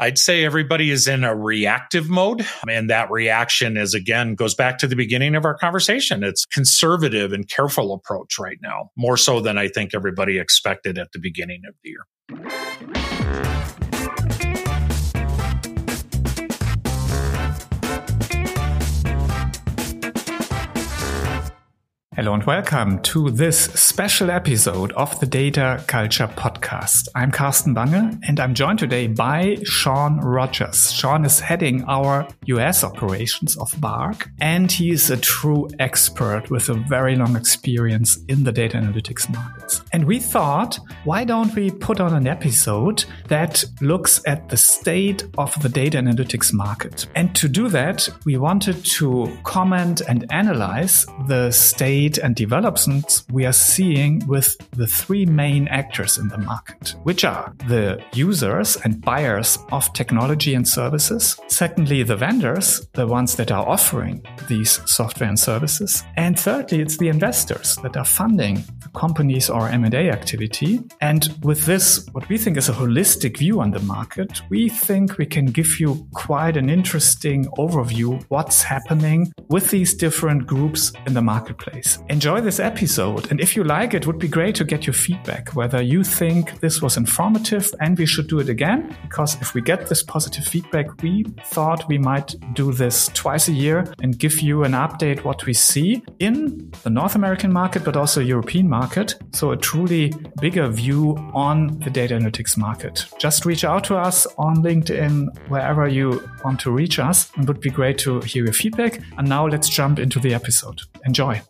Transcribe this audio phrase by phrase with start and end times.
[0.00, 2.46] I'd say everybody is in a reactive mode.
[2.66, 6.24] And that reaction is again goes back to the beginning of our conversation.
[6.24, 11.12] It's conservative and careful approach right now, more so than I think everybody expected at
[11.12, 13.59] the beginning of the year.
[22.20, 27.08] Hello and welcome to this special episode of the Data Culture Podcast.
[27.14, 30.92] I'm Carsten Bange and I'm joined today by Shawn Rogers.
[30.92, 36.68] Shawn is heading our US operations of BARC and he is a true expert with
[36.68, 39.80] a very long experience in the data analytics markets.
[39.94, 45.24] And we thought, why don't we put on an episode that looks at the state
[45.38, 47.06] of the data analytics market?
[47.14, 53.46] And to do that, we wanted to comment and analyze the state and developments we
[53.46, 59.00] are seeing with the three main actors in the market, which are the users and
[59.00, 61.38] buyers of technology and services.
[61.48, 66.02] Secondly, the vendors, the ones that are offering these software and services.
[66.16, 70.80] And thirdly, it's the investors that are funding the companies or M&A activity.
[71.00, 75.18] And with this, what we think is a holistic view on the market, we think
[75.18, 81.14] we can give you quite an interesting overview what's happening with these different groups in
[81.14, 81.98] the marketplace.
[82.08, 83.30] Enjoy this episode.
[83.30, 86.58] And if you like it, would be great to get your feedback, whether you think
[86.60, 88.96] this was informative and we should do it again.
[89.02, 93.52] Because if we get this positive feedback, we thought we might do this twice a
[93.52, 97.96] year and give you an update what we see in the North American market, but
[97.96, 99.14] also European market.
[99.32, 103.06] So a truly bigger view on the data analytics market.
[103.18, 107.30] Just reach out to us on LinkedIn, wherever you want to reach us.
[107.38, 109.00] It would be great to hear your feedback.
[109.16, 110.80] And now let's jump into the episode.
[111.04, 111.40] Enjoy.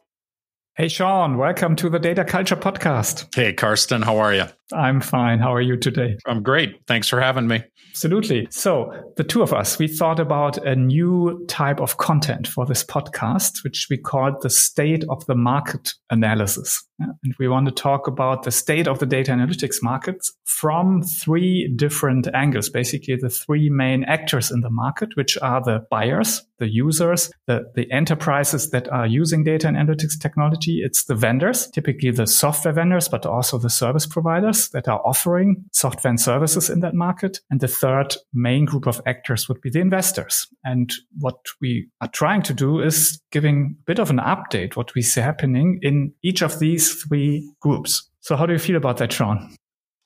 [0.81, 3.35] Hey, Shawn, welcome to the Data Culture Podcast.
[3.35, 4.47] Hey, Carsten, how are you?
[4.73, 5.39] I'm fine.
[5.39, 6.17] How are you today?
[6.27, 6.81] I'm great.
[6.87, 7.63] Thanks for having me.
[7.91, 8.47] Absolutely.
[8.51, 12.85] So, the two of us, we thought about a new type of content for this
[12.85, 16.85] podcast, which we called the state of the market analysis.
[16.99, 21.73] And we want to talk about the state of the data analytics markets from three
[21.75, 26.69] different angles, basically the three main actors in the market, which are the buyers, the
[26.69, 30.83] users, the, the enterprises that are using data and analytics technology.
[30.85, 35.65] It's the vendors, typically the software vendors, but also the service providers that are offering
[35.73, 37.41] software and services in that market.
[37.51, 40.47] And the third main group of actors would be the investors.
[40.65, 44.95] And what we are trying to do is giving a bit of an update, what
[44.95, 48.09] we see happening in each of these three groups.
[48.21, 49.55] So how do you feel about that, Shawn?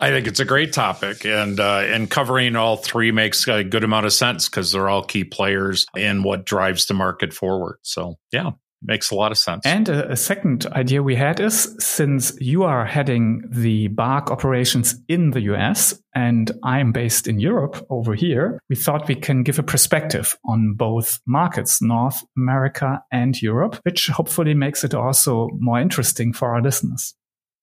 [0.00, 3.84] I think it's a great topic, and uh, and covering all three makes a good
[3.84, 7.78] amount of sense because they're all key players in what drives the market forward.
[7.82, 8.50] So yeah,
[8.84, 9.65] makes a lot of sense.
[9.65, 14.95] And a, a, second idea we had is since you are heading the BARC operations
[15.09, 19.59] in the US and I'm based in Europe over here, we thought we can give
[19.59, 25.81] a perspective on both markets, North America and Europe, which hopefully makes it also more
[25.81, 27.15] interesting for our listeners.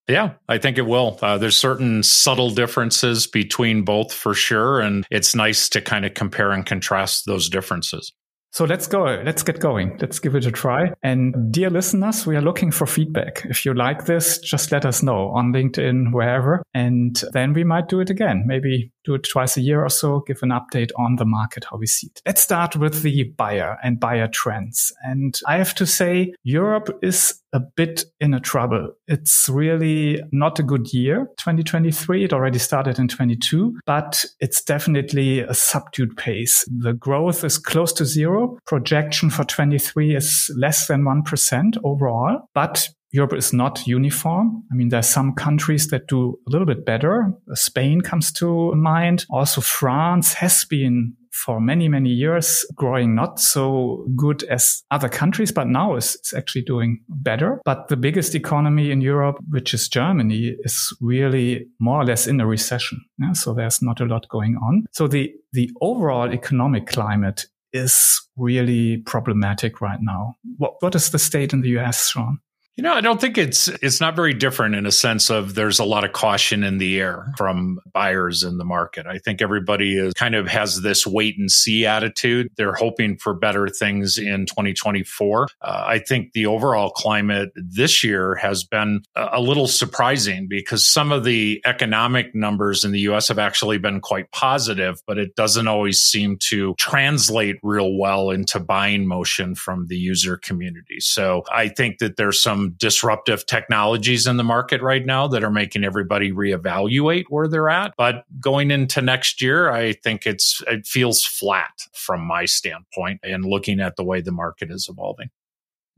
[0.08, 1.18] Yeah, I think it will.
[1.22, 4.80] Uh, there's certain subtle differences between both for sure.
[4.80, 8.12] And it's nice to kind of compare and contrast those differences.
[8.52, 9.04] So let's go.
[9.24, 9.96] Let's get going.
[9.98, 10.92] Let's give it a try.
[11.02, 13.46] And dear listeners, we are looking for feedback.
[13.46, 16.62] If you like this, just let us know on LinkedIn, wherever.
[16.74, 18.44] And then we might do it again.
[18.46, 21.76] Maybe do it twice a year or so, give an update on the market, how
[21.76, 22.22] we see it.
[22.26, 24.92] Let's start with the buyer and buyer trends.
[25.02, 28.92] And I have to say, Europe is a bit in a trouble.
[29.06, 32.24] It's really not a good year, 2023.
[32.24, 36.64] It already started in 22, but it's definitely a subdued pace.
[36.74, 38.58] The growth is close to zero.
[38.66, 44.64] Projection for 23 is less than 1% overall, but Europe is not uniform.
[44.72, 47.32] I mean, there are some countries that do a little bit better.
[47.54, 49.26] Spain comes to mind.
[49.30, 55.50] Also, France has been for many, many years growing not so good as other countries,
[55.50, 57.60] but now is, actually doing better.
[57.64, 62.40] But the biggest economy in Europe, which is Germany, is really more or less in
[62.40, 63.00] a recession.
[63.18, 63.32] Yeah?
[63.32, 64.84] So there's not a lot going on.
[64.92, 70.34] So the, the overall economic climate is really problematic right now.
[70.58, 72.38] What, what is the state in the US, Shawn?
[72.76, 75.78] You know, I don't think it's it's not very different in a sense of there's
[75.78, 79.06] a lot of caution in the air from buyers in the market.
[79.06, 82.48] I think everybody is kind of has this wait and see attitude.
[82.56, 85.48] They're hoping for better things in 2024.
[85.60, 90.86] Uh, I think the overall climate this year has been a, a little surprising because
[90.86, 95.36] some of the economic numbers in the US have actually been quite positive, but it
[95.36, 101.00] doesn't always seem to translate real well into buying motion from the user community.
[101.00, 105.44] So I think that there's some some disruptive technologies in the market right now that
[105.44, 107.94] are making everybody reevaluate where they're at.
[107.96, 113.44] But going into next year, I think it's it feels flat from my standpoint and
[113.44, 115.30] looking at the way the market is evolving.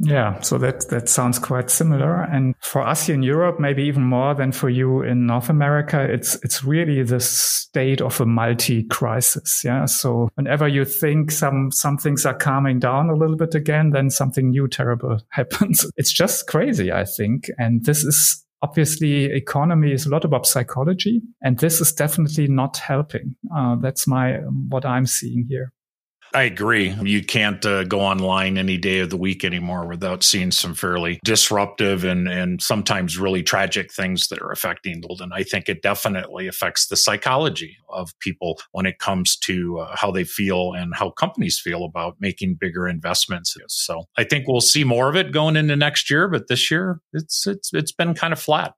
[0.01, 2.23] Yeah, so that that sounds quite similar.
[2.23, 6.03] And for us here in Europe, maybe even more than for you in North America,
[6.03, 9.63] it's it's really the state of a multi-crisis.
[9.65, 9.85] Yeah.
[9.87, 14.11] So whenever you think some some things are calming down a little bit again, then
[14.11, 15.87] something new terrible happens.
[15.97, 17.49] It's just crazy, I think.
[17.59, 22.79] And this is obviously economy is a lot about psychology, and this is definitely not
[22.79, 23.37] helping.
[23.55, 24.39] Uh, that's my
[24.69, 25.73] what I'm seeing here.
[26.35, 26.91] I agree.
[27.03, 31.21] You can't uh, go online any day of the week anymore without seeing some fairly
[31.25, 35.03] disruptive and, and sometimes really tragic things that are affecting.
[35.21, 39.97] And I think it definitely affects the psychology of people when it comes to uh,
[39.97, 43.57] how they feel and how companies feel about making bigger investments.
[43.69, 47.01] So I think we'll see more of it going into next year, but this year
[47.13, 48.75] it's it's it's been kind of flat.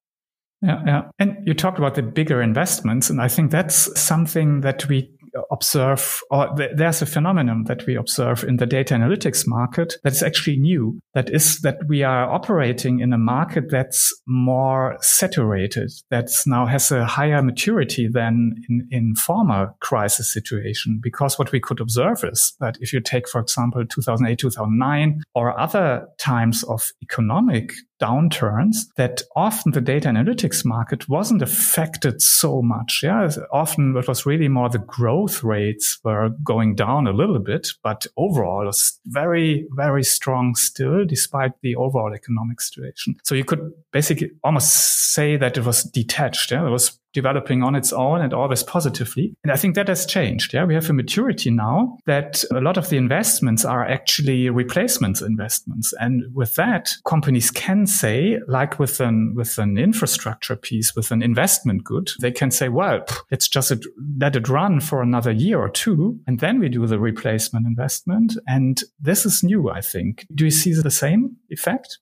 [0.63, 1.03] Yeah, yeah.
[1.19, 5.11] And you talked about the bigger investments, and I think that's something that we
[5.51, 10.13] observe, or th- there's a phenomenon that we observe in the data analytics market that
[10.13, 10.99] is actually new.
[11.15, 16.91] That is that we are operating in a market that's more saturated, that's now has
[16.91, 21.01] a higher maturity than in, in former crisis situation.
[21.03, 25.59] Because what we could observe is that if you take, for example, 2008, 2009, or
[25.59, 33.01] other times of economic downturns that often the data analytics market wasn't affected so much.
[33.03, 37.69] Yeah, often it was really more the growth rates were going down a little bit,
[37.83, 43.17] but overall it was very, very strong still, despite the overall economic situation.
[43.25, 46.51] So you could basically almost say that it was detached.
[46.51, 49.35] Yeah, it was developing on its own and always positively.
[49.43, 50.53] And I think that has changed.
[50.53, 50.67] Yeah.
[50.67, 55.95] We have a maturity now that a lot of the investments are actually replacements investments.
[55.99, 61.23] And with that, companies can say, like with an, with an infrastructure piece, with an
[61.23, 63.73] investment good, they can say, well, let's just
[64.19, 66.21] let it run for another year or two.
[66.27, 68.37] And then we do the replacement investment.
[68.47, 70.27] And this is new, I think.
[70.35, 71.99] Do you see the same effect?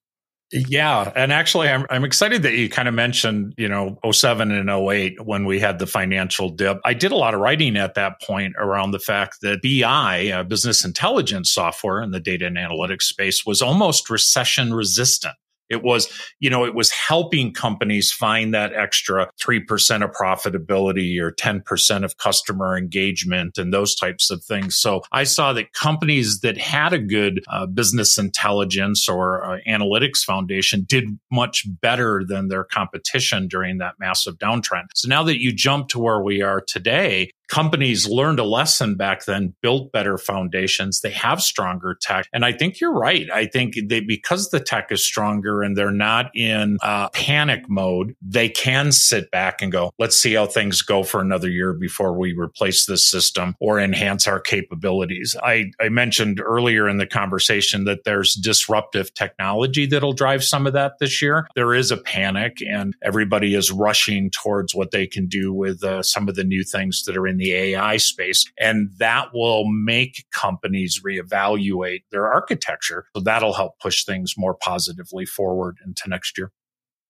[0.54, 1.10] Yeah.
[1.16, 5.26] And actually, I'm, I'm excited that you kind of mentioned, you know, 07 and 08
[5.26, 6.78] when we had the financial dip.
[6.84, 10.44] I did a lot of writing at that point around the fact that BI, uh,
[10.44, 15.34] business intelligence software in the data and analytics space, was almost recession resistant.
[15.70, 16.08] It was,
[16.40, 22.16] you know, it was helping companies find that extra 3% of profitability or 10% of
[22.18, 24.76] customer engagement and those types of things.
[24.76, 30.18] So I saw that companies that had a good uh, business intelligence or uh, analytics
[30.18, 34.86] foundation did much better than their competition during that massive downtrend.
[34.94, 39.26] So now that you jump to where we are today, companies learned a lesson back
[39.26, 41.02] then, built better foundations.
[41.02, 42.26] They have stronger tech.
[42.32, 43.30] And I think you're right.
[43.30, 48.16] I think they, because the tech is stronger and they're not in uh, panic mode,
[48.20, 52.18] they can sit back and go, let's see how things go for another year before
[52.18, 55.36] we replace this system or enhance our capabilities.
[55.40, 60.72] I, I mentioned earlier in the conversation that there's disruptive technology that'll drive some of
[60.72, 61.46] that this year.
[61.54, 66.02] There is a panic and everybody is rushing towards what they can do with uh,
[66.02, 68.50] some of the new things that are in in the AI space.
[68.58, 73.06] And that will make companies reevaluate their architecture.
[73.14, 76.50] So that'll help push things more positively forward into next year.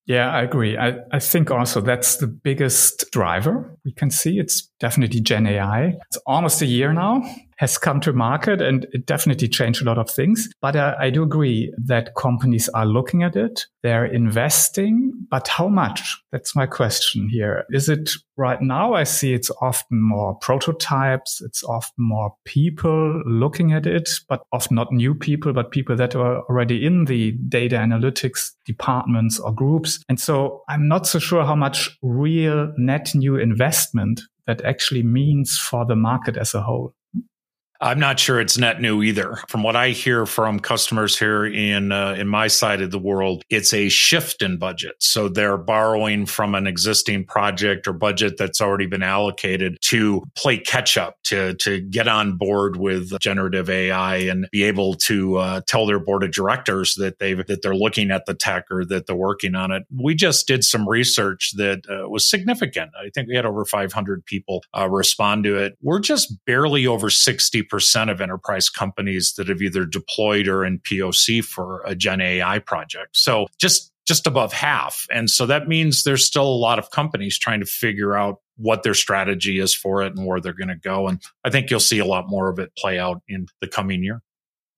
[0.07, 0.77] Yeah, I agree.
[0.77, 4.39] I, I think also that's the biggest driver we can see.
[4.39, 5.95] It's definitely Gen AI.
[6.09, 7.23] It's almost a year now
[7.57, 10.49] has come to market and it definitely changed a lot of things.
[10.61, 13.67] But uh, I do agree that companies are looking at it.
[13.83, 16.23] They're investing, but how much?
[16.33, 17.65] That's my question here.
[17.71, 18.95] Is it right now?
[18.95, 21.41] I see it's often more prototypes.
[21.43, 26.15] It's often more people looking at it, but often not new people, but people that
[26.15, 30.03] are already in the data analytics departments or groups.
[30.09, 35.59] And so I'm not so sure how much real net new investment that actually means
[35.59, 36.95] for the market as a whole.
[37.85, 39.37] I'm not sure it's net new either.
[39.47, 43.43] From what I hear from customers here in uh, in my side of the world,
[43.51, 44.95] it's a shift in budget.
[45.01, 50.57] So they're borrowing from an existing project or budget that's already been allocated to play
[50.57, 55.61] catch up to to get on board with generative AI and be able to uh,
[55.67, 59.07] tell their board of directors that they that they're looking at the tech or that
[59.07, 59.83] they're working on it.
[59.95, 62.93] We just did some research that uh, was significant.
[62.99, 65.77] I think we had over 500 people uh, respond to it.
[65.83, 70.79] We're just barely over 60 percent of enterprise companies that have either deployed or in
[70.79, 73.17] POC for a Gen AI project.
[73.17, 75.09] So just just above half.
[75.11, 78.85] And so that means there's still a lot of companies trying to figure out what
[78.85, 81.09] their strategy is for it and where they're going to go.
[81.09, 84.05] And I think you'll see a lot more of it play out in the coming
[84.05, 84.21] year.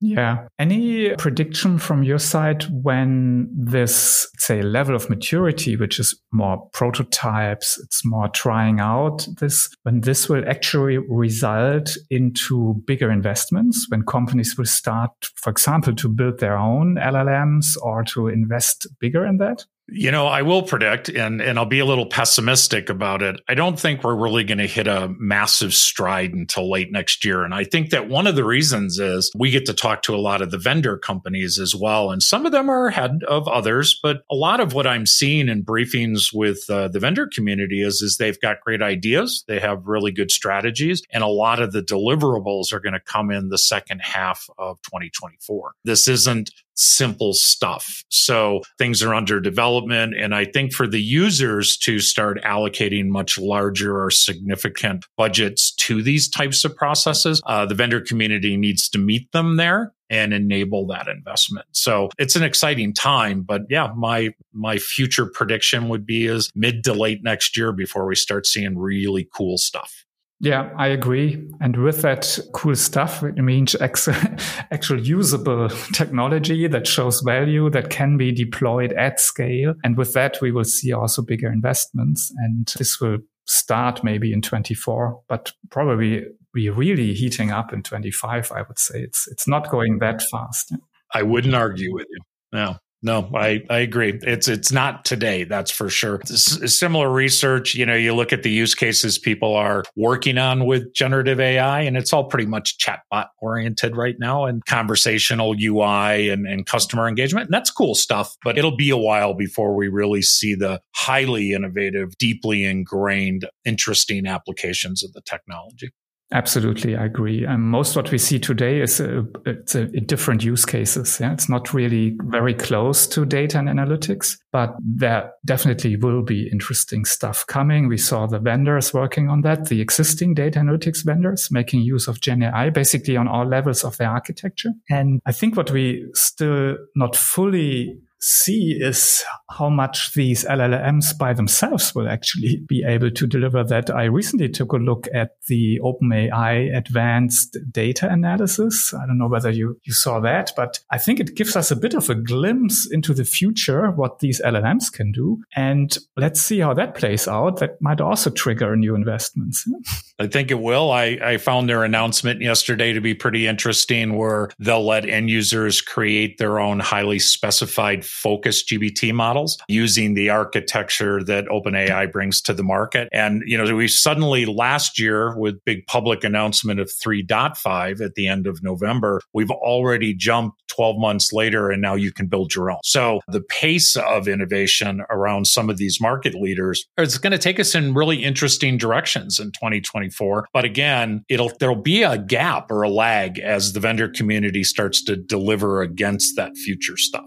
[0.00, 0.48] Yeah.
[0.58, 7.78] Any prediction from your side when this, say, level of maturity, which is more prototypes,
[7.82, 14.56] it's more trying out this, when this will actually result into bigger investments, when companies
[14.58, 19.64] will start, for example, to build their own LLMs or to invest bigger in that?
[19.88, 23.40] You know, I will predict, and, and I'll be a little pessimistic about it.
[23.48, 27.44] I don't think we're really going to hit a massive stride until late next year.
[27.44, 30.18] And I think that one of the reasons is we get to talk to a
[30.18, 32.10] lot of the vendor companies as well.
[32.10, 35.48] And some of them are ahead of others, but a lot of what I'm seeing
[35.48, 39.44] in briefings with uh, the vendor community is, is they've got great ideas.
[39.46, 41.02] They have really good strategies.
[41.10, 44.82] And a lot of the deliverables are going to come in the second half of
[44.82, 45.74] 2024.
[45.84, 48.04] This isn't simple stuff.
[48.10, 50.14] So things are under development.
[50.16, 56.02] And I think for the users to start allocating much larger or significant budgets to
[56.02, 60.86] these types of processes, uh, the vendor community needs to meet them there and enable
[60.86, 61.66] that investment.
[61.72, 66.84] So it's an exciting time, but yeah, my my future prediction would be is mid
[66.84, 70.05] to late next year before we start seeing really cool stuff.
[70.40, 71.48] Yeah, I agree.
[71.60, 78.18] And with that cool stuff, it means actual usable technology that shows value that can
[78.18, 79.74] be deployed at scale.
[79.82, 82.30] And with that, we will see also bigger investments.
[82.38, 88.52] And this will start maybe in 24, but probably be really heating up in 25.
[88.52, 90.74] I would say it's, it's not going that fast.
[91.14, 92.18] I wouldn't argue with you.
[92.52, 92.76] No.
[93.06, 94.18] No, I, I agree.
[94.22, 96.20] It's it's not today, that's for sure.
[96.24, 100.92] similar research, you know, you look at the use cases people are working on with
[100.92, 106.48] generative AI, and it's all pretty much chatbot oriented right now and conversational UI and,
[106.48, 107.46] and customer engagement.
[107.46, 111.52] And that's cool stuff, but it'll be a while before we really see the highly
[111.52, 115.92] innovative, deeply ingrained, interesting applications of the technology.
[116.32, 117.44] Absolutely, I agree.
[117.44, 121.20] And most what we see today is a, it's a, a different use cases.
[121.20, 121.32] Yeah?
[121.32, 127.04] It's not really very close to data and analytics, but there definitely will be interesting
[127.04, 127.86] stuff coming.
[127.86, 132.20] We saw the vendors working on that, the existing data analytics vendors making use of
[132.20, 134.72] Gen AI basically on all levels of their architecture.
[134.90, 141.32] And I think what we still not fully see is how much these LLMs by
[141.32, 143.90] themselves will actually be able to deliver that.
[143.90, 148.92] I recently took a look at the OpenAI advanced data analysis.
[148.94, 151.76] I don't know whether you, you saw that, but I think it gives us a
[151.76, 155.38] bit of a glimpse into the future, what these LLMs can do.
[155.54, 157.58] And let's see how that plays out.
[157.58, 159.64] That might also trigger new investments.
[160.18, 160.90] I think it will.
[160.90, 165.82] I, I found their announcement yesterday to be pretty interesting where they'll let end users
[165.82, 172.54] create their own highly specified focused GPT models using the architecture that OpenAI brings to
[172.54, 173.08] the market.
[173.12, 178.28] And, you know, we suddenly last year with big public announcement of 3.5 at the
[178.28, 182.70] end of November, we've already jumped 12 months later and now you can build your
[182.70, 182.78] own.
[182.84, 187.58] So the pace of innovation around some of these market leaders is going to take
[187.58, 190.48] us in really interesting directions in 2024.
[190.52, 195.02] But again, it'll, there'll be a gap or a lag as the vendor community starts
[195.04, 197.26] to deliver against that future stuff.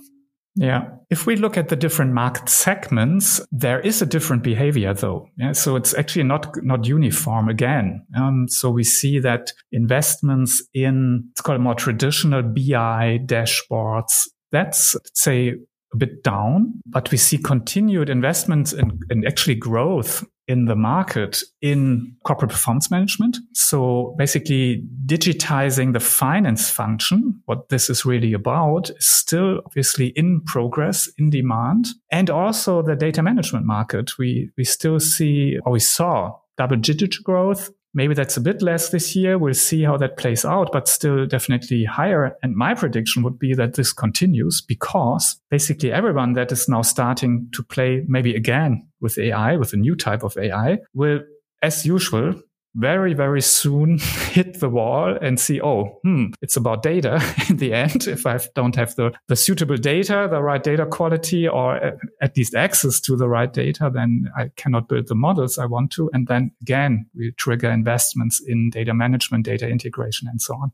[0.60, 0.90] Yeah.
[1.10, 5.30] If we look at the different market segments, there is a different behavior though.
[5.38, 5.54] Yeah.
[5.54, 8.06] So it's actually not, not uniform again.
[8.16, 14.28] Um, so we see that investments in, it's called more traditional BI dashboards.
[14.52, 15.56] That's, say,
[15.94, 20.76] a bit down, but we see continued investments and in, in actually growth in the
[20.76, 23.38] market in corporate performance management.
[23.54, 30.42] So basically digitizing the finance function, what this is really about is still obviously in
[30.46, 31.90] progress, in demand.
[32.12, 34.18] And also the data management market.
[34.18, 38.90] We, we still see, or we saw double digit growth Maybe that's a bit less
[38.90, 39.38] this year.
[39.38, 42.36] We'll see how that plays out, but still definitely higher.
[42.44, 47.50] And my prediction would be that this continues because basically everyone that is now starting
[47.54, 51.22] to play maybe again with AI, with a new type of AI, will,
[51.62, 52.36] as usual,
[52.80, 53.98] very, very soon
[54.32, 58.08] hit the wall and see, oh, hmm, it's about data in the end.
[58.08, 62.56] If I don't have the, the suitable data, the right data quality, or at least
[62.56, 66.10] access to the right data, then I cannot build the models I want to.
[66.14, 70.72] And then again, we trigger investments in data management, data integration, and so on.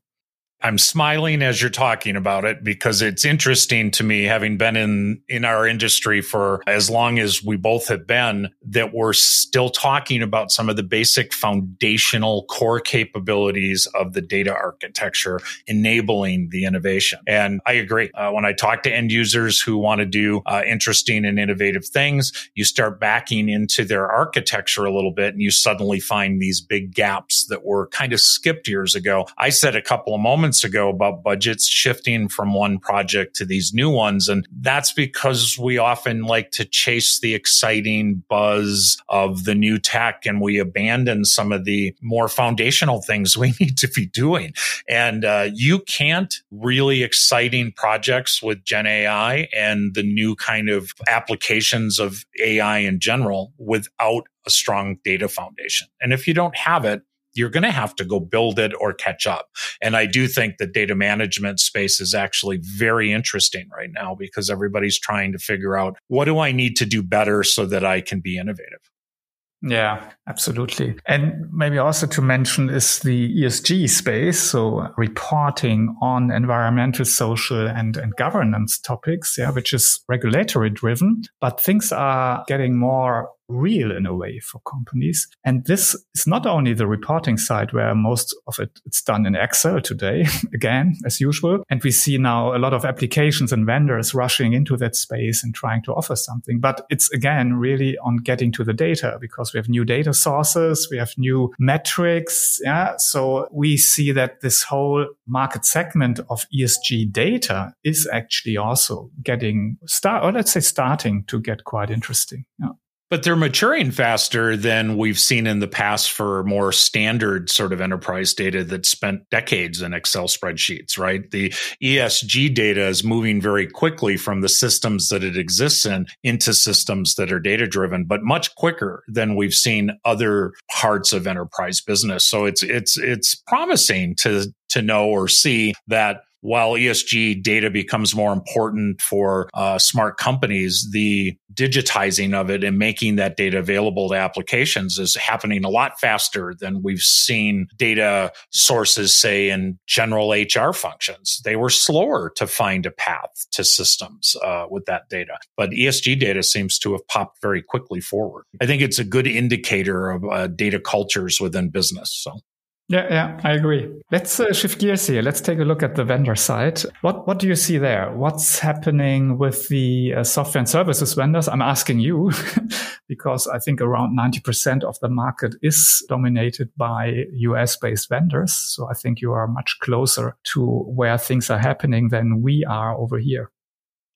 [0.61, 5.21] I'm smiling as you're talking about it because it's interesting to me, having been in,
[5.29, 10.23] in our industry for as long as we both have been, that we're still talking
[10.23, 17.19] about some of the basic foundational core capabilities of the data architecture enabling the innovation.
[17.27, 18.09] And I agree.
[18.15, 21.85] Uh, when I talk to end users who want to do uh, interesting and innovative
[21.85, 26.59] things, you start backing into their architecture a little bit and you suddenly find these
[26.59, 29.27] big gaps that were kind of skipped years ago.
[29.37, 33.73] I said a couple of moments ago about budgets shifting from one project to these
[33.73, 34.27] new ones.
[34.27, 40.25] And that's because we often like to chase the exciting buzz of the new tech
[40.25, 44.53] and we abandon some of the more foundational things we need to be doing.
[44.87, 50.91] And uh, you can't really exciting projects with Gen AI and the new kind of
[51.07, 55.87] applications of AI in general without a strong data foundation.
[56.01, 57.01] And if you don't have it,
[57.35, 59.49] you're going to have to go build it or catch up.
[59.81, 64.49] And I do think the data management space is actually very interesting right now because
[64.49, 68.01] everybody's trying to figure out what do I need to do better so that I
[68.01, 68.79] can be innovative.
[69.67, 70.95] Yeah, absolutely.
[71.07, 74.39] And maybe also to mention is the ESG space.
[74.39, 79.37] So reporting on environmental, social and, and governance topics.
[79.37, 84.59] Yeah, which is regulatory driven, but things are getting more real in a way for
[84.61, 85.27] companies.
[85.43, 89.35] And this is not only the reporting side where most of it it's done in
[89.35, 91.63] Excel today, again, as usual.
[91.69, 95.53] And we see now a lot of applications and vendors rushing into that space and
[95.53, 96.59] trying to offer something.
[96.59, 100.87] But it's again really on getting to the data because we have new data sources,
[100.89, 102.59] we have new metrics.
[102.63, 102.95] Yeah.
[102.97, 109.77] So we see that this whole market segment of ESG data is actually also getting
[109.85, 112.45] start or let's say starting to get quite interesting.
[112.59, 112.69] Yeah.
[113.15, 117.79] But they're maturing faster than we've seen in the past for more standard sort of
[117.79, 121.31] enterprise data that spent decades in Excel spreadsheets, right?
[121.31, 126.53] The ESG data is moving very quickly from the systems that it exists in into
[126.53, 131.79] systems that are data driven, but much quicker than we've seen other parts of enterprise
[131.79, 132.25] business.
[132.25, 138.13] So it's, it's, it's promising to, to know or see that while ESG data becomes
[138.13, 144.09] more important for uh, smart companies, the digitizing of it and making that data available
[144.09, 150.31] to applications is happening a lot faster than we've seen data sources say in general
[150.33, 151.41] HR functions.
[151.43, 156.19] They were slower to find a path to systems uh, with that data, but ESG
[156.19, 158.43] data seems to have popped very quickly forward.
[158.61, 162.11] I think it's a good indicator of uh, data cultures within business.
[162.11, 162.39] So.
[162.87, 163.89] Yeah, yeah, I agree.
[164.11, 165.23] Let's uh, shift gears here.
[165.23, 166.83] Let's take a look at the vendor side.
[167.01, 168.11] What what do you see there?
[168.15, 171.47] What's happening with the uh, software and services vendors?
[171.47, 172.31] I'm asking you
[173.07, 178.53] because I think around 90% of the market is dominated by US based vendors.
[178.53, 182.95] So I think you are much closer to where things are happening than we are
[182.95, 183.49] over here.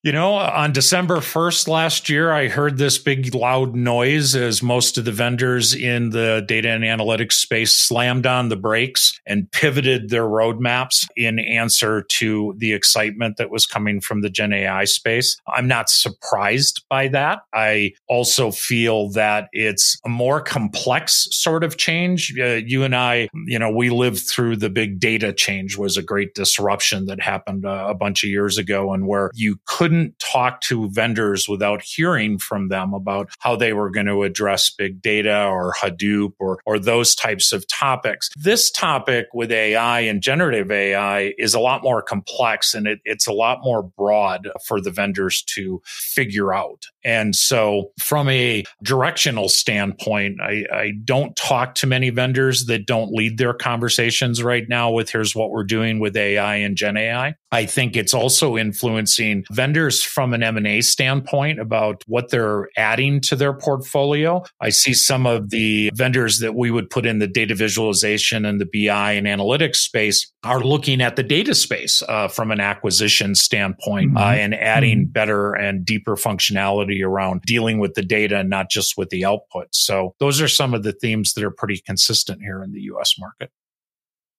[0.02, 4.96] You know, on December 1st last year, I heard this big loud noise as most
[4.96, 10.08] of the vendors in the data and analytics space slammed on the brakes and pivoted
[10.08, 15.36] their roadmaps in answer to the excitement that was coming from the Gen AI space.
[15.46, 17.40] I'm not surprised by that.
[17.52, 22.34] I also feel that it's a more complex sort of change.
[22.40, 26.02] Uh, you and I, you know, we lived through the big data change was a
[26.02, 30.16] great disruption that happened uh, a bunch of years ago and where you could couldn't
[30.20, 35.02] talk to vendors without hearing from them about how they were going to address big
[35.02, 38.30] data or Hadoop or, or those types of topics.
[38.36, 43.26] This topic with AI and generative AI is a lot more complex and it, it's
[43.26, 46.86] a lot more broad for the vendors to figure out.
[47.02, 53.10] And so from a directional standpoint, I, I don't talk to many vendors that don't
[53.12, 57.34] lead their conversations right now with here's what we're doing with AI and Gen AI.
[57.50, 63.36] I think it's also influencing vendors from an M&A standpoint about what they're adding to
[63.36, 64.42] their portfolio.
[64.60, 68.60] I see some of the vendors that we would put in the data visualization and
[68.60, 73.34] the BI and analytics space are looking at the data space uh, from an acquisition
[73.34, 74.16] standpoint mm-hmm.
[74.16, 75.12] uh, and adding mm-hmm.
[75.12, 79.68] better and deeper functionality around dealing with the data and not just with the output.
[79.72, 83.14] So those are some of the themes that are pretty consistent here in the US
[83.18, 83.50] market.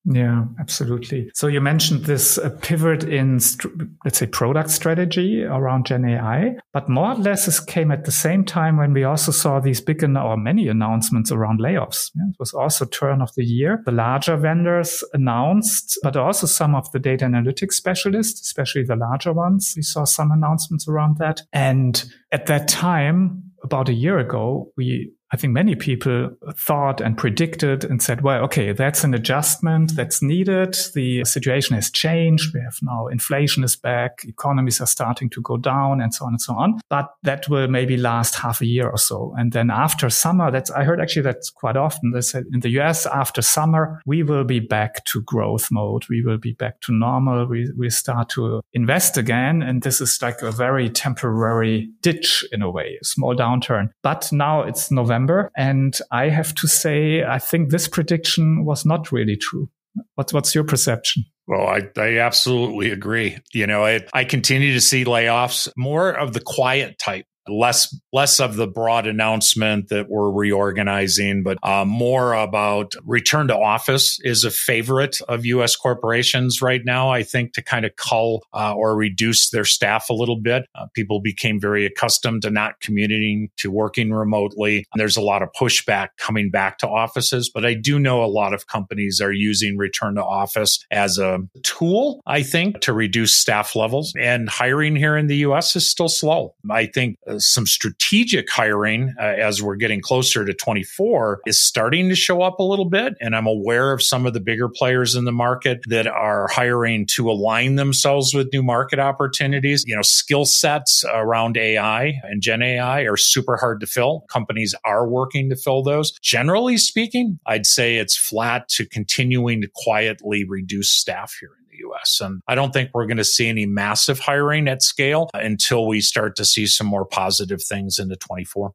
[0.06, 1.30] Yeah, absolutely.
[1.36, 3.72] So you mentioned this uh, pivot in, st-
[4.04, 8.12] let's say, product strategy around Gen AI, but more or less this came at the
[8.12, 12.10] same time when we also saw these big an- or many announcements around layoffs.
[12.16, 13.84] Yeah, it was also turn of the year.
[13.86, 19.34] The larger vendors announced, but also some of the data analytics specialists, especially the larger
[19.34, 19.74] ones.
[19.76, 21.44] We saw some announcements around that.
[21.54, 27.17] And at that time, about a year ago, we I think many people thought and
[27.17, 29.96] predicted and said, well, okay, that's an adjustment mm-hmm.
[29.96, 30.76] that's needed.
[30.94, 32.54] The situation has changed.
[32.54, 34.24] We have now inflation is back.
[34.28, 36.82] Economies are starting to go down and so on and so on.
[36.89, 39.34] But that will maybe last half a year or so.
[39.38, 42.12] And then after summer, that's, I heard actually that's quite often.
[42.12, 46.04] They said in the US after summer, we will be back to growth mode.
[46.10, 47.46] We will be back to normal.
[47.46, 49.62] We, we start to invest again.
[49.62, 53.91] And this is like a very temporary ditch in a way, a small downturn.
[54.02, 55.21] But now it's November
[55.56, 59.70] And I have to say, I think this prediction was not really true.
[60.16, 61.26] What's, what's your perception?
[61.48, 63.38] Well, I, I absolutely agree.
[63.54, 68.40] You know, I, I continue to see layoffs more of the quiet type less less
[68.40, 74.44] of the broad announcement that we're reorganizing, but uh, more about return to office is
[74.44, 75.76] a favorite of U.S.
[75.76, 77.10] corporations right now.
[77.10, 80.66] I think to kind of cull uh, or reduce their staff a little bit.
[80.76, 84.86] Uh, people became very accustomed to not commuting to working remotely.
[84.96, 88.54] There's a lot of pushback coming back to offices, but I do know a lot
[88.54, 92.22] of companies are using return to office as a tool.
[92.26, 95.76] I think to reduce staff levels and hiring here in the U.S.
[95.76, 96.56] is still slow.
[96.70, 102.15] I think some strategic hiring uh, as we're getting closer to 24 is starting to
[102.15, 103.15] show up a little bit.
[103.22, 107.06] And I'm aware of some of the bigger players in the market that are hiring
[107.08, 109.84] to align themselves with new market opportunities.
[109.88, 114.26] You know, skill sets around AI and Gen AI are super hard to fill.
[114.30, 116.12] Companies are working to fill those.
[116.20, 121.52] Generally speaking, I'd say it's flat to continuing to quietly reduce staff here
[121.88, 122.20] US.
[122.22, 126.02] And I don't think we're going to see any massive hiring at scale until we
[126.02, 128.72] start to see some more positive things into 24.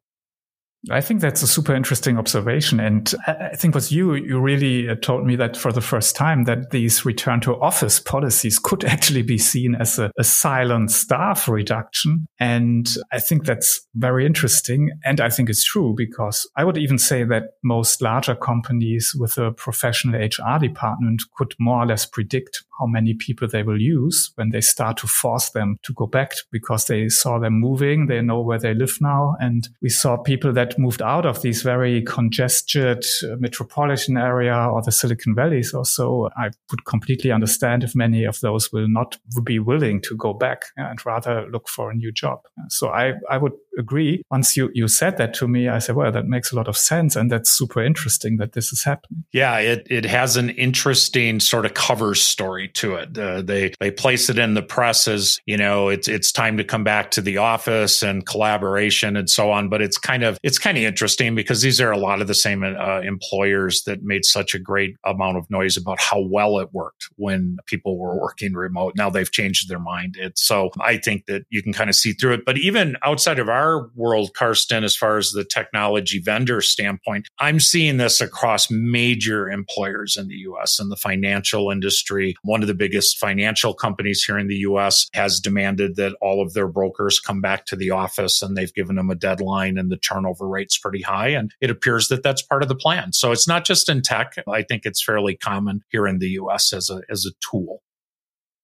[0.89, 2.79] I think that's a super interesting observation.
[2.79, 6.43] And I think was you, you really uh, told me that for the first time
[6.45, 11.49] that these return to office policies could actually be seen as a, a silent staff
[11.49, 12.27] reduction.
[12.39, 14.91] And I think that's very interesting.
[15.03, 19.37] And I think it's true because I would even say that most larger companies with
[19.37, 24.31] a professional HR department could more or less predict how many people they will use
[24.35, 28.07] when they start to force them to go back because they saw them moving.
[28.07, 29.35] They know where they live now.
[29.39, 34.81] And we saw people that moved out of these very congested uh, metropolitan area or
[34.81, 39.17] the Silicon Valleys or so, I would completely understand if many of those will not
[39.43, 42.41] be willing to go back and rather look for a new job.
[42.69, 44.23] So I, I would agree.
[44.31, 46.77] Once you, you said that to me, I said, well, that makes a lot of
[46.77, 47.15] sense.
[47.15, 49.23] And that's super interesting that this is happening.
[49.31, 53.17] Yeah, it, it has an interesting sort of cover story to it.
[53.17, 56.63] Uh, they, they place it in the press as, you know, it's, it's time to
[56.63, 59.69] come back to the office and collaboration and so on.
[59.69, 62.35] But it's kind of, it's kind of interesting because these are a lot of the
[62.35, 66.69] same uh, employers that made such a great amount of noise about how well it
[66.73, 68.93] worked when people were working remote.
[68.95, 70.15] Now they've changed their mind.
[70.17, 72.45] It's so I think that you can kind of see through it.
[72.45, 77.27] But even outside of our our world, Carsten, as far as the technology vendor standpoint,
[77.39, 82.35] I'm seeing this across major employers in the US and the financial industry.
[82.43, 86.53] One of the biggest financial companies here in the US has demanded that all of
[86.53, 89.97] their brokers come back to the office and they've given them a deadline and the
[89.97, 91.29] turnover rate's pretty high.
[91.29, 93.13] And it appears that that's part of the plan.
[93.13, 94.35] So it's not just in tech.
[94.47, 97.81] I think it's fairly common here in the US as a, as a tool.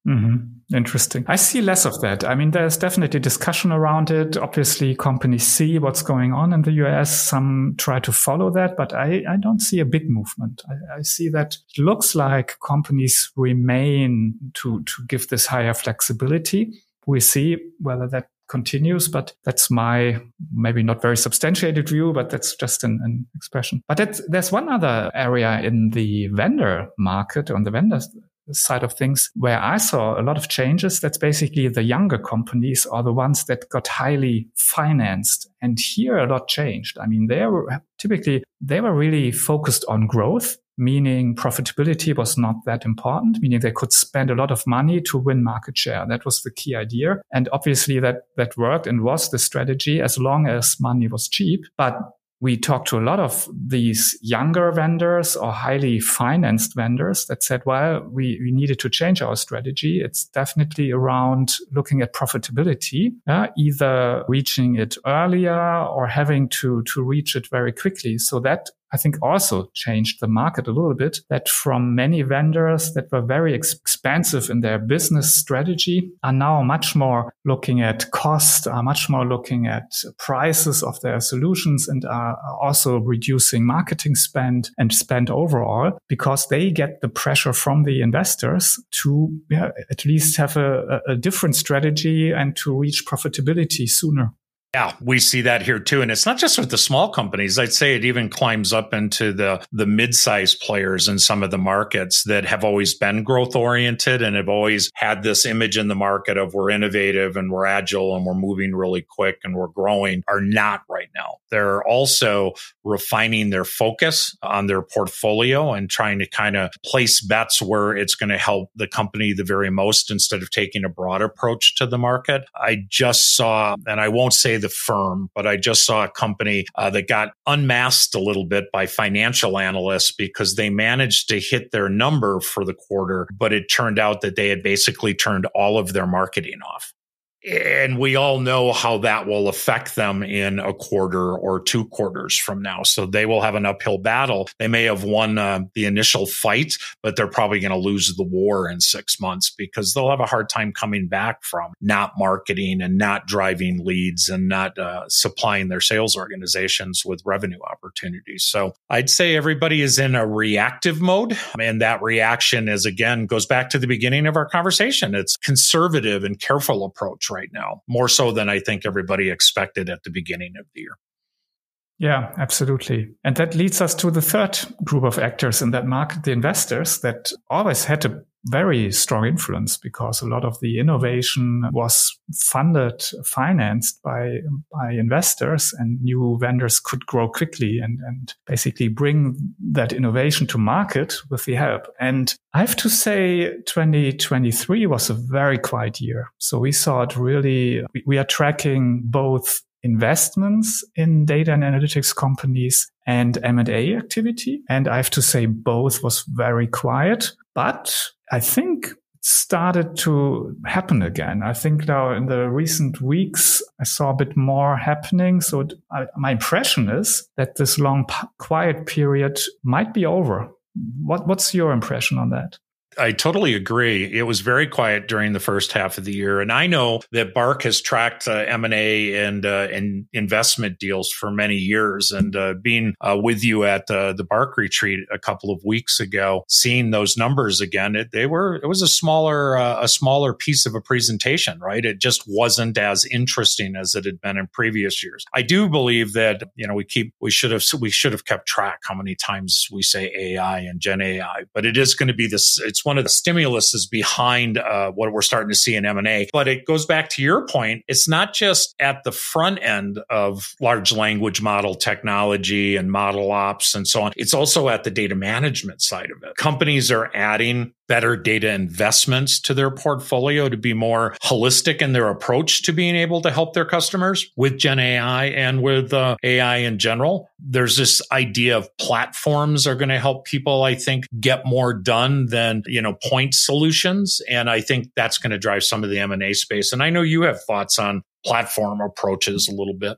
[0.07, 0.75] Mm-hmm.
[0.75, 1.23] Interesting.
[1.27, 2.23] I see less of that.
[2.23, 4.37] I mean, there's definitely discussion around it.
[4.37, 7.21] Obviously, companies see what's going on in the US.
[7.21, 10.61] Some try to follow that, but I, I don't see a big movement.
[10.67, 16.81] I, I see that it looks like companies remain to, to give this higher flexibility.
[17.05, 20.19] We see whether that continues, but that's my
[20.53, 23.81] maybe not very substantiated view, but that's just an, an expression.
[23.87, 27.99] But there's one other area in the vendor market on the vendor
[28.51, 30.99] side of things where I saw a lot of changes.
[30.99, 35.49] That's basically the younger companies are the ones that got highly financed.
[35.61, 36.97] And here a lot changed.
[36.97, 42.55] I mean, they were typically, they were really focused on growth, meaning profitability was not
[42.65, 46.05] that important, meaning they could spend a lot of money to win market share.
[46.07, 47.21] That was the key idea.
[47.31, 51.65] And obviously that, that worked and was the strategy as long as money was cheap.
[51.77, 51.97] But
[52.43, 57.61] we talked to a lot of these younger vendors or highly financed vendors that said,
[57.65, 60.01] well, we, we needed to change our strategy.
[60.03, 67.01] It's definitely around looking at profitability, uh, either reaching it earlier or having to, to
[67.01, 68.17] reach it very quickly.
[68.17, 72.93] So that I think also changed the market a little bit that from many vendors
[72.93, 78.67] that were very expensive in their business strategy are now much more looking at cost,
[78.67, 84.69] are much more looking at prices of their solutions and are also reducing marketing spend
[84.77, 90.37] and spend overall because they get the pressure from the investors to yeah, at least
[90.37, 94.31] have a, a different strategy and to reach profitability sooner.
[94.73, 96.01] Yeah, we see that here too.
[96.01, 97.59] And it's not just with the small companies.
[97.59, 101.59] I'd say it even climbs up into the, the mid-sized players in some of the
[101.59, 105.95] markets that have always been growth oriented and have always had this image in the
[105.95, 110.23] market of we're innovative and we're agile and we're moving really quick and we're growing
[110.27, 111.35] are not right now.
[111.51, 117.61] They're also refining their focus on their portfolio and trying to kind of place bets
[117.61, 121.21] where it's going to help the company the very most instead of taking a broad
[121.21, 122.41] approach to the market.
[122.55, 126.65] I just saw, and I won't say the firm, but I just saw a company
[126.75, 131.71] uh, that got unmasked a little bit by financial analysts because they managed to hit
[131.71, 135.77] their number for the quarter, but it turned out that they had basically turned all
[135.77, 136.91] of their marketing off
[137.45, 142.39] and we all know how that will affect them in a quarter or two quarters
[142.39, 142.83] from now.
[142.83, 144.49] So they will have an uphill battle.
[144.59, 148.23] They may have won uh, the initial fight, but they're probably going to lose the
[148.23, 152.81] war in six months because they'll have a hard time coming back from not marketing
[152.81, 158.43] and not driving leads and not uh, supplying their sales organizations with revenue opportunities.
[158.43, 161.37] So I'd say everybody is in a reactive mode.
[161.59, 165.15] And that reaction is again goes back to the beginning of our conversation.
[165.15, 170.03] It's conservative and careful approach right now, more so than I think everybody expected at
[170.03, 170.97] the beginning of the year.
[171.99, 173.13] Yeah, absolutely.
[173.23, 176.99] And that leads us to the third group of actors in that market, the investors
[176.99, 183.01] that always had a very strong influence because a lot of the innovation was funded,
[183.23, 184.39] financed by,
[184.71, 189.37] by investors and new vendors could grow quickly and, and basically bring
[189.71, 191.87] that innovation to market with the help.
[191.99, 196.31] And I have to say 2023 was a very quiet year.
[196.37, 202.89] So we saw it really, we are tracking both investments in data and analytics companies
[203.05, 204.61] and M&A activity.
[204.69, 207.95] And I have to say both was very quiet, but
[208.33, 208.87] I think
[209.21, 211.43] started to happen again.
[211.43, 215.39] I think now in the recent weeks, I saw a bit more happening.
[215.39, 218.07] So I, my impression is that this long
[218.39, 220.49] quiet period might be over.
[221.05, 222.57] What, what's your impression on that?
[222.97, 224.11] I totally agree.
[224.11, 227.33] It was very quiet during the first half of the year, and I know that
[227.33, 232.11] BARC has tracked uh, M and A and uh, and investment deals for many years.
[232.11, 235.99] And uh, being uh, with you at uh, the BARC retreat a couple of weeks
[235.99, 240.33] ago, seeing those numbers again, it, they were it was a smaller uh, a smaller
[240.33, 241.85] piece of a presentation, right?
[241.85, 245.25] It just wasn't as interesting as it had been in previous years.
[245.33, 248.47] I do believe that you know we keep we should have we should have kept
[248.47, 252.13] track how many times we say AI and Gen AI, but it is going to
[252.13, 252.59] be this.
[252.61, 256.29] It's one of the stimuluses behind uh, what we're starting to see in M&A.
[256.31, 257.83] But it goes back to your point.
[257.87, 263.75] It's not just at the front end of large language model technology and model ops
[263.75, 264.13] and so on.
[264.15, 266.35] It's also at the data management side of it.
[266.37, 272.09] Companies are adding better data investments to their portfolio to be more holistic in their
[272.09, 276.57] approach to being able to help their customers with Gen AI and with uh, AI
[276.57, 277.29] in general.
[277.39, 282.27] There's this idea of platforms are going to help people, I think, get more done
[282.27, 284.21] than, you know, point solutions.
[284.29, 286.71] And I think that's going to drive some of the M&A space.
[286.71, 289.97] And I know you have thoughts on platform approaches a little bit.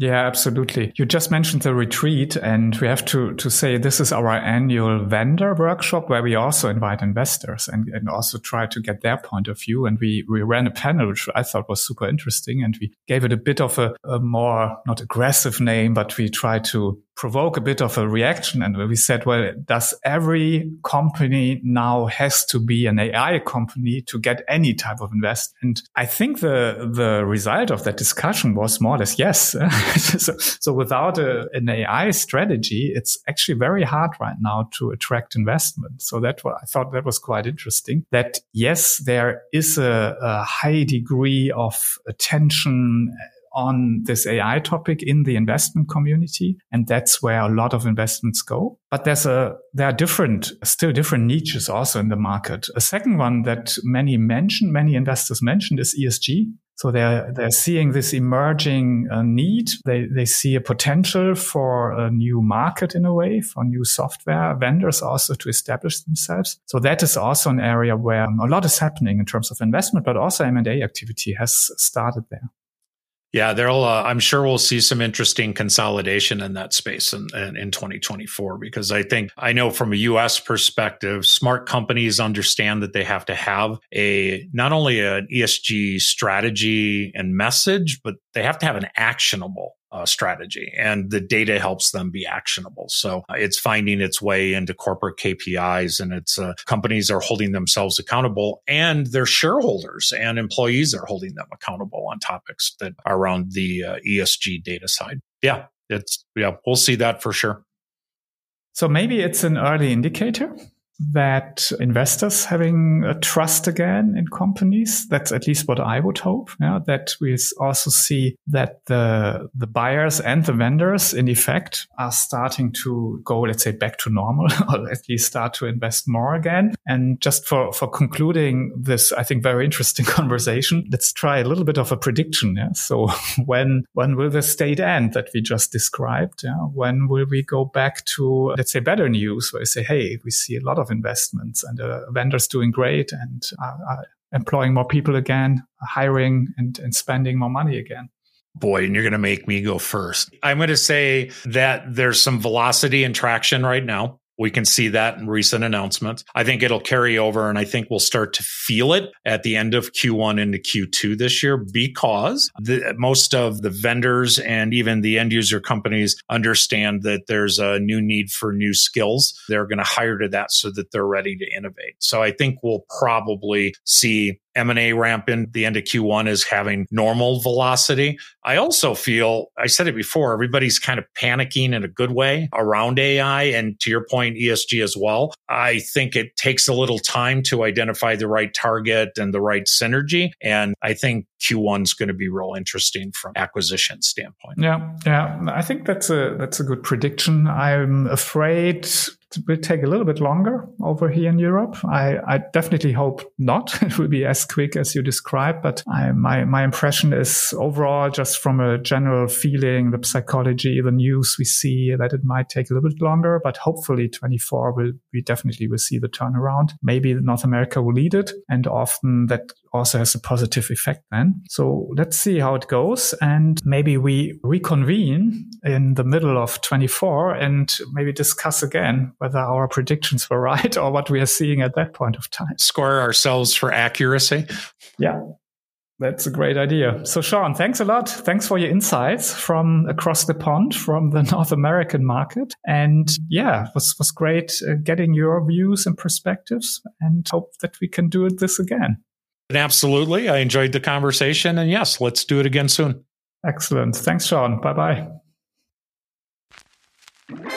[0.00, 0.94] Yeah, absolutely.
[0.96, 5.04] You just mentioned the retreat and we have to, to say this is our annual
[5.04, 9.46] vendor workshop where we also invite investors and, and also try to get their point
[9.46, 9.84] of view.
[9.84, 12.62] And we, we ran a panel, which I thought was super interesting.
[12.62, 16.30] And we gave it a bit of a, a more, not aggressive name, but we
[16.30, 18.62] tried to provoke a bit of a reaction.
[18.62, 24.18] And we said, well, does every company now has to be an AI company to
[24.18, 25.60] get any type of investment?
[25.62, 29.50] And I think the, the result of that discussion was more or less yes.
[30.18, 35.36] so, so, without a, an AI strategy, it's actually very hard right now to attract
[35.36, 36.00] investment.
[36.00, 40.84] So that I thought that was quite interesting that yes, there is a, a high
[40.84, 43.14] degree of attention
[43.52, 46.56] on this AI topic in the investment community.
[46.72, 48.78] And that's where a lot of investments go.
[48.90, 52.68] But there's a, there are different, still different niches also in the market.
[52.76, 56.46] A second one that many mention, many investors mentioned is ESG.
[56.80, 59.68] So they're, they're seeing this emerging uh, need.
[59.84, 64.56] They, they see a potential for a new market in a way, for new software
[64.58, 66.58] vendors also to establish themselves.
[66.64, 70.06] So that is also an area where a lot is happening in terms of investment,
[70.06, 72.48] but also M&A activity has started there.
[73.32, 73.84] Yeah, there'll.
[73.84, 78.58] Uh, I'm sure we'll see some interesting consolidation in that space in, in, in 2024
[78.58, 80.40] because I think I know from a U.S.
[80.40, 87.12] perspective, smart companies understand that they have to have a not only an ESG strategy
[87.14, 91.90] and message, but they have to have an actionable uh, strategy and the data helps
[91.90, 92.88] them be actionable.
[92.88, 97.52] So uh, it's finding its way into corporate KPIs and it's uh, companies are holding
[97.52, 103.16] themselves accountable and their shareholders and employees are holding them accountable on topics that are
[103.16, 105.20] around the uh, ESG data side.
[105.42, 107.64] Yeah, it's, yeah, we'll see that for sure.
[108.72, 110.56] So maybe it's an early indicator
[111.12, 115.08] that investors having a trust again in companies.
[115.08, 116.50] That's at least what I would hope.
[116.60, 122.12] Yeah, that we also see that the the buyers and the vendors, in effect, are
[122.12, 126.34] starting to go, let's say, back to normal, or at least start to invest more
[126.34, 126.74] again.
[126.86, 130.86] And just for for concluding this, I think very interesting conversation.
[130.92, 132.56] Let's try a little bit of a prediction.
[132.56, 132.72] Yeah.
[132.74, 133.08] So
[133.46, 136.42] when when will the state end that we just described?
[136.44, 136.56] Yeah.
[136.74, 140.30] When will we go back to let's say better news where we say, hey, we
[140.30, 144.86] see a lot of investments and uh, vendors doing great and are, are employing more
[144.86, 148.08] people again, hiring and, and spending more money again.
[148.54, 150.34] Boy, and you're going to make me go first.
[150.42, 154.19] I'm going to say that there's some velocity and traction right now.
[154.40, 156.24] We can see that in recent announcements.
[156.34, 159.54] I think it'll carry over and I think we'll start to feel it at the
[159.54, 165.02] end of Q1 into Q2 this year because the, most of the vendors and even
[165.02, 169.38] the end user companies understand that there's a new need for new skills.
[169.48, 171.96] They're going to hire to that so that they're ready to innovate.
[171.98, 176.86] So I think we'll probably see M&A ramp in the end of Q1 is having
[176.90, 178.18] normal velocity.
[178.44, 182.48] I also feel, I said it before, everybody's kind of panicking in a good way
[182.54, 183.44] around AI.
[183.44, 185.34] And to your point, ESG as well.
[185.48, 189.64] I think it takes a little time to identify the right target and the right
[189.64, 190.30] synergy.
[190.42, 194.58] And I think Q1 is going to be real interesting from acquisition standpoint.
[194.58, 194.94] Yeah.
[195.06, 195.40] Yeah.
[195.48, 197.46] I think that's a, that's a good prediction.
[197.46, 198.88] I'm afraid
[199.36, 201.76] it will take a little bit longer over here in Europe.
[201.84, 203.80] I, I definitely hope not.
[203.82, 208.10] it will be as quick as you described, but I, my, my impression is overall,
[208.10, 212.70] just from a general feeling, the psychology, the news we see that it might take
[212.70, 216.72] a little bit longer, but hopefully 24 will, we definitely will see the turnaround.
[216.82, 218.32] Maybe North America will lead it.
[218.48, 221.42] And often that also has a positive effect then.
[221.48, 223.14] So let's see how it goes.
[223.20, 229.68] And maybe we reconvene in the middle of 24 and maybe discuss again whether our
[229.68, 232.58] predictions were right or what we are seeing at that point of time.
[232.58, 234.46] Score ourselves for accuracy.
[234.98, 235.20] Yeah.
[236.00, 237.04] That's a great idea.
[237.04, 238.08] So, Shawn, thanks a lot.
[238.08, 242.54] Thanks for your insights from across the pond, from the North American market.
[242.66, 247.78] And yeah, it was, was great uh, getting your views and perspectives and hope that
[247.82, 248.96] we can do this again.
[249.56, 250.28] Absolutely.
[250.28, 251.58] I enjoyed the conversation.
[251.58, 253.04] And yes, let's do it again soon.
[253.46, 253.96] Excellent.
[253.96, 254.60] Thanks, Shawn.
[254.60, 255.08] Bye
[257.30, 257.50] bye.